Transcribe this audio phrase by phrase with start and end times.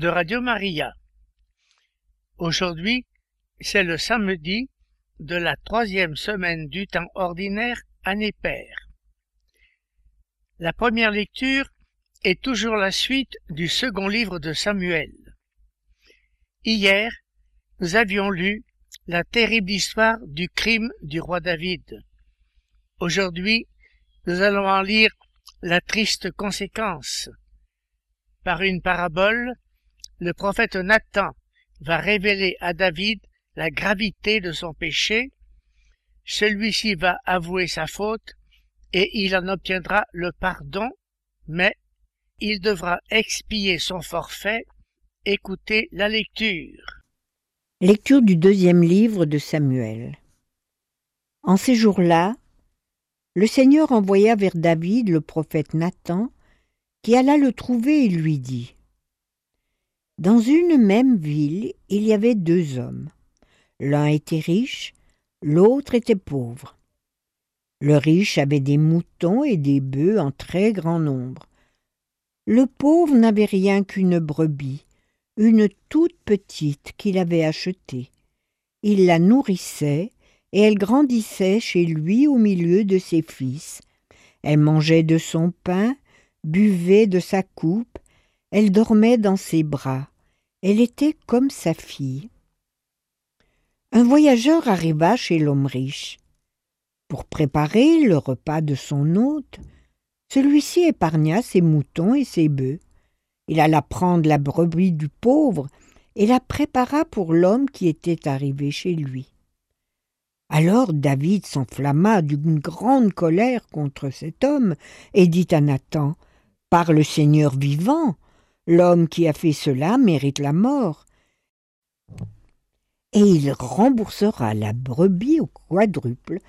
[0.00, 0.92] de Radio Maria.
[2.38, 3.06] Aujourd'hui,
[3.60, 4.68] c'est le samedi
[5.20, 8.88] de la troisième semaine du temps ordinaire année paire.
[10.58, 11.68] La première lecture
[12.24, 15.12] est toujours la suite du second livre de Samuel.
[16.64, 17.12] Hier,
[17.78, 18.64] nous avions lu
[19.06, 22.00] la terrible histoire du crime du roi David.
[22.98, 23.68] Aujourd'hui,
[24.26, 25.12] nous allons en lire
[25.62, 27.28] la triste conséquence.
[28.42, 29.54] Par une parabole,
[30.18, 31.30] le prophète Nathan
[31.80, 33.20] va révéler à David
[33.56, 35.30] la gravité de son péché,
[36.24, 38.34] celui-ci va avouer sa faute
[38.92, 40.88] et il en obtiendra le pardon,
[41.46, 41.74] mais
[42.40, 44.64] il devra expier son forfait.
[45.24, 47.00] Écoutez la lecture.
[47.80, 50.16] Lecture du deuxième livre de Samuel.
[51.42, 52.34] En ces jours-là,
[53.34, 56.30] le Seigneur envoya vers David le prophète Nathan,
[57.02, 58.74] qui alla le trouver et lui dit
[60.18, 63.08] Dans une même ville, il y avait deux hommes.
[63.80, 64.94] L'un était riche,
[65.42, 66.76] l'autre était pauvre.
[67.80, 71.46] Le riche avait des moutons et des bœufs en très grand nombre.
[72.46, 74.84] Le pauvre n'avait rien qu'une brebis,
[75.36, 78.10] une toute petite qu'il avait achetée.
[78.82, 80.12] Il la nourrissait
[80.52, 83.80] et elle grandissait chez lui au milieu de ses fils.
[84.42, 85.96] Elle mangeait de son pain,
[86.44, 87.98] buvait de sa coupe,
[88.54, 90.06] elle dormait dans ses bras.
[90.62, 92.30] Elle était comme sa fille.
[93.90, 96.18] Un voyageur arriva chez l'homme riche.
[97.08, 99.58] Pour préparer le repas de son hôte,
[100.32, 102.78] celui-ci épargna ses moutons et ses bœufs.
[103.48, 105.66] Il alla prendre la brebis du pauvre
[106.14, 109.34] et la prépara pour l'homme qui était arrivé chez lui.
[110.48, 114.76] Alors David s'enflamma d'une grande colère contre cet homme
[115.12, 116.14] et dit à Nathan
[116.70, 118.14] Par le Seigneur vivant,
[118.66, 121.04] l'homme qui a fait cela mérite la mort.
[123.12, 126.40] Et il remboursera la brebis au quadruple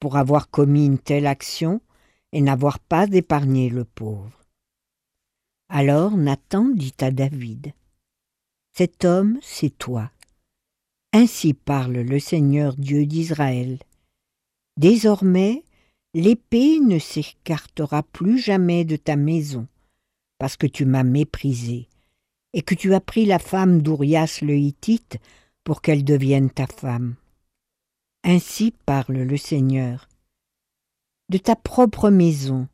[0.00, 1.80] pour avoir commis une telle action
[2.32, 4.32] et n'avoir pas épargné le pauvre.
[5.68, 7.72] Alors Nathan dit à David
[8.72, 10.10] Cet homme, c'est toi.
[11.12, 13.78] Ainsi parle le Seigneur Dieu d'Israël.
[14.76, 15.62] Désormais,
[16.12, 19.68] l'épée ne s'écartera plus jamais de ta maison,
[20.58, 21.88] que tu m'as méprisé,
[22.52, 25.18] et que tu as pris la femme d'Urias le Hittite
[25.64, 27.14] pour qu'elle devienne ta femme.
[28.22, 30.08] Ainsi parle le Seigneur.
[31.30, 32.68] De ta propre maison,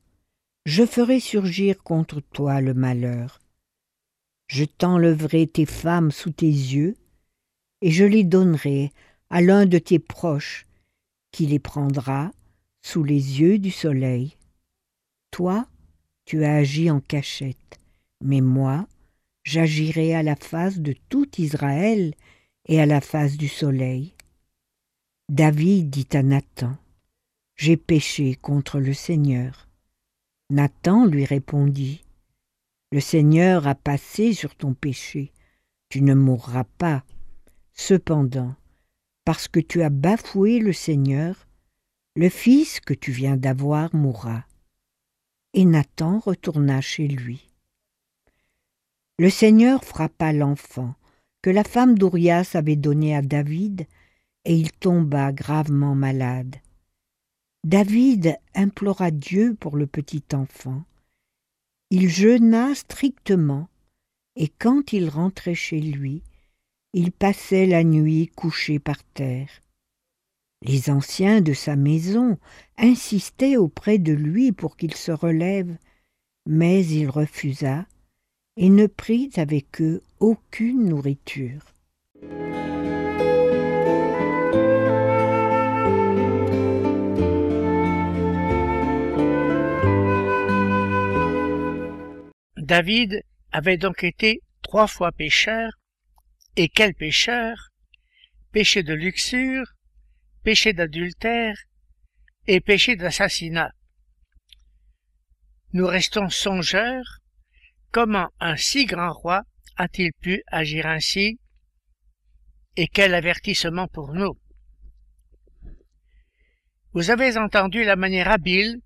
[0.66, 3.40] je ferai surgir contre toi le malheur.
[4.48, 6.96] Je t'enlèverai tes femmes sous tes yeux,
[7.80, 8.92] et je les donnerai
[9.30, 10.66] à l'un de tes proches,
[11.30, 12.32] qui les prendra
[12.82, 14.36] sous les yeux du soleil.
[15.30, 15.66] Toi,
[16.30, 17.80] tu as agi en cachette,
[18.20, 18.86] mais moi,
[19.42, 22.14] j'agirai à la face de tout Israël
[22.68, 24.14] et à la face du soleil.
[25.28, 26.76] David dit à Nathan,
[27.56, 29.66] J'ai péché contre le Seigneur.
[30.50, 32.04] Nathan lui répondit,
[32.92, 35.32] Le Seigneur a passé sur ton péché,
[35.88, 37.02] tu ne mourras pas.
[37.72, 38.54] Cependant,
[39.24, 41.48] parce que tu as bafoué le Seigneur,
[42.14, 44.44] le fils que tu viens d'avoir mourra.
[45.54, 47.48] Et Nathan retourna chez lui.
[49.18, 50.94] Le Seigneur frappa l'enfant
[51.42, 53.86] que la femme d'Urias avait donné à David,
[54.44, 56.56] et il tomba gravement malade.
[57.64, 60.84] David implora Dieu pour le petit enfant.
[61.90, 63.68] Il jeûna strictement,
[64.36, 66.22] et quand il rentrait chez lui,
[66.92, 69.50] il passait la nuit couché par terre.
[70.62, 72.38] Les anciens de sa maison
[72.76, 75.74] insistaient auprès de lui pour qu'il se relève,
[76.44, 77.86] mais il refusa
[78.58, 81.64] et ne prit avec eux aucune nourriture.
[92.58, 95.72] David avait donc été trois fois pécheur
[96.56, 97.70] et quel pécheur?
[98.52, 99.64] Péché de luxure,
[100.42, 101.56] péché d'adultère
[102.46, 103.72] et péché d'assassinat.
[105.72, 107.18] Nous restons songeurs
[107.92, 109.42] comment un si grand roi
[109.76, 111.38] a-t-il pu agir ainsi
[112.76, 114.38] Et quel avertissement pour nous?
[116.92, 118.80] Vous avez entendu la manière habile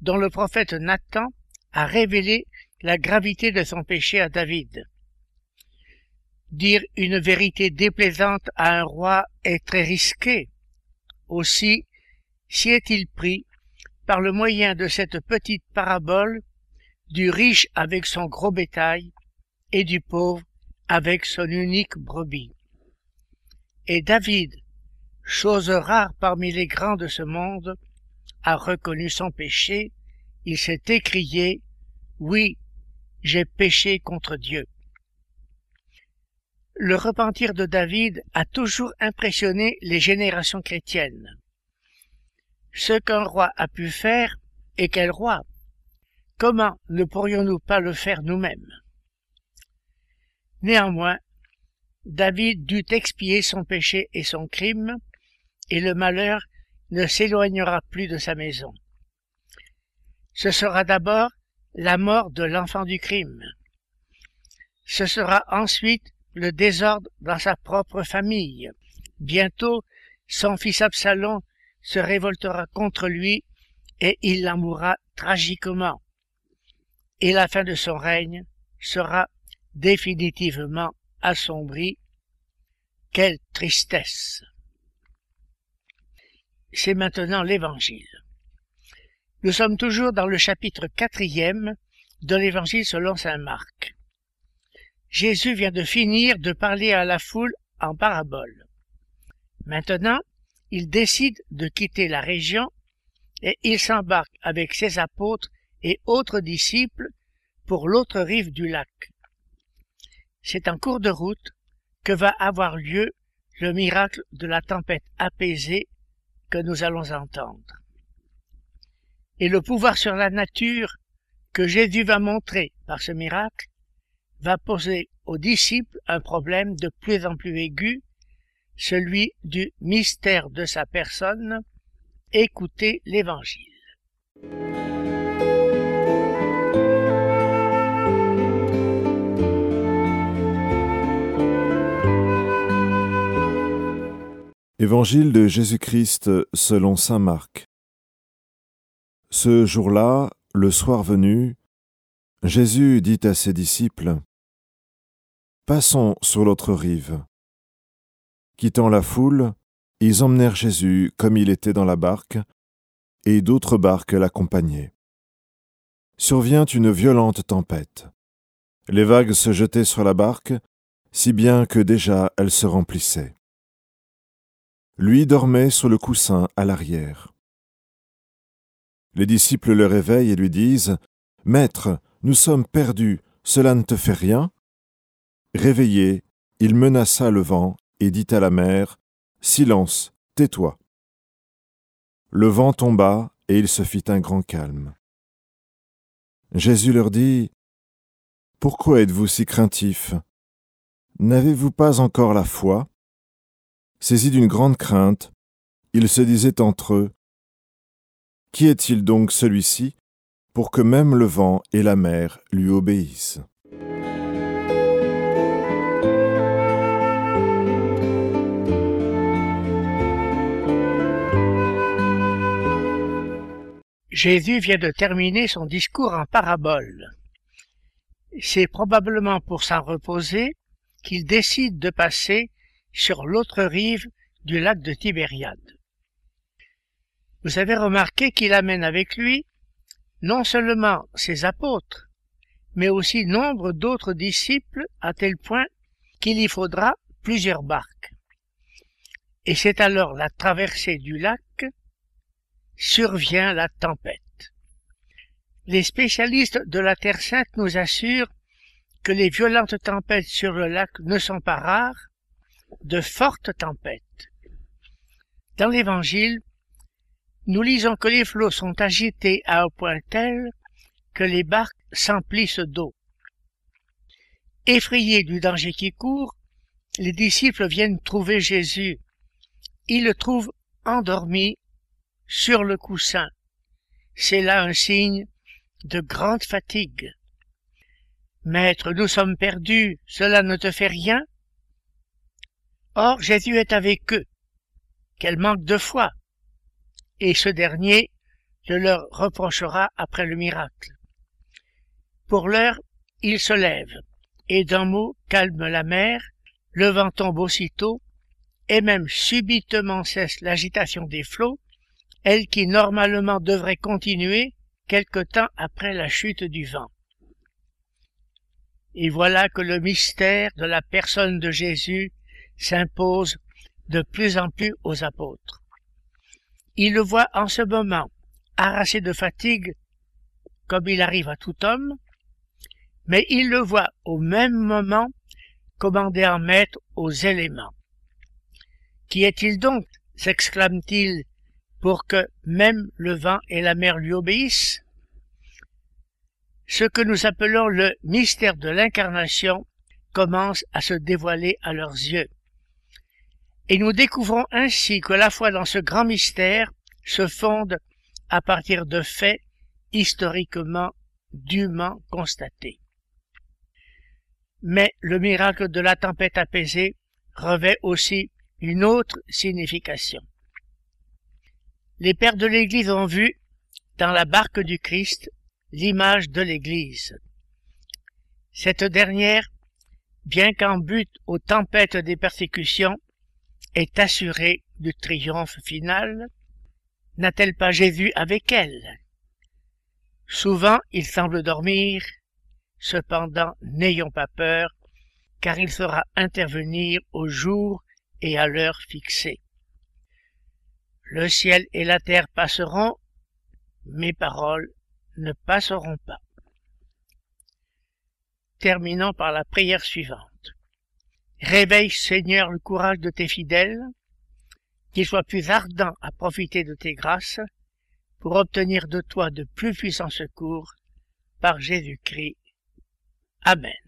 [0.00, 1.26] dont le prophète Nathan
[1.72, 2.44] a révélé
[2.82, 4.84] la gravité de son péché à David.
[6.50, 10.48] Dire une vérité déplaisante à un roi est très risqué.
[11.28, 11.84] Aussi,
[12.48, 13.44] s'y est-il pris,
[14.06, 16.40] par le moyen de cette petite parabole,
[17.10, 19.12] du riche avec son gros bétail
[19.72, 20.42] et du pauvre
[20.88, 22.52] avec son unique brebis.
[23.86, 24.54] Et David,
[25.22, 27.74] chose rare parmi les grands de ce monde,
[28.42, 29.92] a reconnu son péché,
[30.46, 31.60] il s'est écrié,
[32.18, 32.56] Oui,
[33.22, 34.64] j'ai péché contre Dieu.
[36.80, 41.28] Le repentir de David a toujours impressionné les générations chrétiennes.
[42.72, 44.36] Ce qu'un roi a pu faire,
[44.76, 45.42] et quel roi
[46.38, 48.70] Comment ne pourrions-nous pas le faire nous-mêmes?
[50.62, 51.18] Néanmoins,
[52.04, 54.98] David dut expier son péché et son crime,
[55.70, 56.42] et le malheur
[56.92, 58.72] ne s'éloignera plus de sa maison.
[60.32, 61.32] Ce sera d'abord
[61.74, 63.42] la mort de l'enfant du crime.
[64.86, 68.70] Ce sera ensuite le désordre dans sa propre famille.
[69.20, 69.82] Bientôt,
[70.26, 71.40] son fils Absalom
[71.82, 73.44] se révoltera contre lui
[74.00, 76.00] et il la mourra tragiquement.
[77.20, 78.44] Et la fin de son règne
[78.80, 79.26] sera
[79.74, 80.90] définitivement
[81.20, 81.98] assombrie.
[83.12, 84.42] Quelle tristesse!
[86.72, 88.06] C'est maintenant l'Évangile.
[89.42, 91.74] Nous sommes toujours dans le chapitre quatrième
[92.22, 93.97] de l'Évangile selon saint Marc.
[95.10, 98.66] Jésus vient de finir de parler à la foule en parabole.
[99.64, 100.20] Maintenant,
[100.70, 102.70] il décide de quitter la région
[103.42, 105.48] et il s'embarque avec ses apôtres
[105.82, 107.08] et autres disciples
[107.66, 108.88] pour l'autre rive du lac.
[110.42, 111.52] C'est en cours de route
[112.04, 113.12] que va avoir lieu
[113.60, 115.88] le miracle de la tempête apaisée
[116.50, 117.78] que nous allons entendre
[119.40, 120.96] et le pouvoir sur la nature
[121.52, 123.66] que Jésus va montrer par ce miracle
[124.40, 128.02] va poser aux disciples un problème de plus en plus aigu,
[128.76, 131.60] celui du mystère de sa personne.
[132.32, 133.64] Écoutez l'Évangile.
[144.80, 147.66] Évangile de Jésus-Christ selon Saint Marc.
[149.30, 151.56] Ce jour-là, le soir venu,
[152.44, 154.20] Jésus dit à ses disciples,
[155.68, 157.22] Passons sur l'autre rive.
[158.56, 159.52] Quittant la foule,
[160.00, 162.38] ils emmenèrent Jésus comme il était dans la barque,
[163.26, 164.94] et d'autres barques l'accompagnaient.
[166.16, 168.08] Survient une violente tempête.
[168.88, 170.54] Les vagues se jetaient sur la barque,
[171.12, 173.36] si bien que déjà elle se remplissait.
[174.96, 177.34] Lui dormait sur le coussin à l'arrière.
[179.12, 180.96] Les disciples le réveillent et lui disent
[181.44, 184.50] Maître, nous sommes perdus, cela ne te fait rien?
[185.54, 186.22] Réveillé,
[186.60, 188.98] il menaça le vent et dit à la mer
[189.40, 190.78] Silence, tais-toi.
[192.30, 194.94] Le vent tomba et il se fit un grand calme.
[196.54, 197.50] Jésus leur dit
[198.60, 200.14] Pourquoi êtes-vous si craintifs?
[201.18, 202.88] N'avez-vous pas encore la foi?
[204.00, 205.32] Saisis d'une grande crainte,
[205.92, 207.12] ils se disaient entre eux
[208.52, 209.94] qui est-il donc celui-ci
[210.52, 213.40] pour que même le vent et la mer lui obéissent?
[224.18, 227.06] Jésus vient de terminer son discours en parabole.
[228.40, 230.56] C'est probablement pour s'en reposer
[231.04, 232.50] qu'il décide de passer
[232.92, 234.06] sur l'autre rive
[234.44, 235.62] du lac de Tibériade.
[237.44, 239.46] Vous avez remarqué qu'il amène avec lui
[240.20, 242.08] non seulement ses apôtres,
[242.74, 245.66] mais aussi nombre d'autres disciples à tel point
[246.20, 248.10] qu'il y faudra plusieurs barques.
[249.46, 251.40] Et c'est alors la traversée du lac,
[252.78, 254.22] survient la tempête.
[255.66, 258.32] Les spécialistes de la Terre Sainte nous assurent
[259.02, 262.06] que les violentes tempêtes sur le lac ne sont pas rares,
[262.84, 264.28] de fortes tempêtes.
[265.56, 266.38] Dans l'Évangile,
[267.46, 270.50] nous lisons que les flots sont agités à un point tel
[271.14, 272.94] que les barques s'emplissent d'eau.
[274.66, 276.36] Effrayés du danger qui court,
[276.98, 278.98] les disciples viennent trouver Jésus.
[279.88, 280.52] Ils le trouvent
[280.84, 281.56] endormi
[282.28, 283.28] sur le coussin.
[284.14, 285.24] C'est là un signe
[285.84, 287.10] de grande fatigue.
[288.44, 291.22] Maître, nous sommes perdus, cela ne te fait rien?
[292.94, 294.24] Or Jésus est avec eux.
[295.18, 296.10] Quel manque de foi
[297.18, 298.10] Et ce dernier
[298.68, 300.90] le leur reprochera après le miracle.
[302.26, 302.78] Pour l'heure,
[303.22, 303.88] il se lève,
[304.50, 306.20] et d'un mot calme la mer,
[306.72, 308.02] le vent tombe aussitôt,
[308.68, 311.58] et même subitement cesse l'agitation des flots,
[312.30, 314.52] elle qui normalement devrait continuer
[314.86, 316.90] quelque temps après la chute du vent.
[318.94, 322.12] Et voilà que le mystère de la personne de Jésus
[322.58, 323.38] s'impose
[323.88, 325.62] de plus en plus aux apôtres.
[326.76, 328.10] Ils le voient en ce moment,
[328.58, 329.72] harassé de fatigue,
[330.66, 331.94] comme il arrive à tout homme,
[333.06, 335.08] mais ils le voient au même moment
[335.78, 337.72] commandé en maître aux éléments.
[339.08, 341.24] Qui est-il donc s'exclame-t-il
[341.80, 344.82] pour que même le vent et la mer lui obéissent
[346.66, 349.66] Ce que nous appelons le mystère de l'incarnation
[350.12, 352.28] commence à se dévoiler à leurs yeux.
[353.68, 356.70] Et nous découvrons ainsi que la foi dans ce grand mystère
[357.04, 357.78] se fonde
[358.28, 359.40] à partir de faits
[359.92, 360.90] historiquement
[361.32, 362.78] dûment constatés.
[364.62, 366.96] Mais le miracle de la tempête apaisée
[367.34, 368.30] revêt aussi
[368.60, 370.20] une autre signification.
[372.00, 373.40] Les pères de l'Église ont vu,
[373.96, 375.30] dans la barque du Christ,
[375.72, 377.18] l'image de l'Église.
[378.52, 379.48] Cette dernière,
[380.24, 382.96] bien qu'en but aux tempêtes des persécutions,
[383.74, 386.28] est assurée du triomphe final,
[387.16, 389.00] n'a-t-elle pas Jésus avec elle?
[390.28, 392.04] Souvent il semble dormir,
[392.78, 394.70] cependant n'ayons pas peur,
[395.40, 397.82] car il fera intervenir au jour
[398.22, 399.40] et à l'heure fixée.
[401.10, 402.96] Le ciel et la terre passeront,
[403.86, 404.68] mes paroles
[405.16, 406.18] ne passeront pas.
[408.58, 410.50] Terminons par la prière suivante.
[411.40, 413.80] Réveille, Seigneur, le courage de tes fidèles,
[414.92, 417.40] qu'ils soient plus ardents à profiter de tes grâces,
[418.18, 420.74] pour obtenir de toi de plus puissants secours,
[421.40, 422.36] par Jésus-Christ.
[423.44, 423.87] Amen.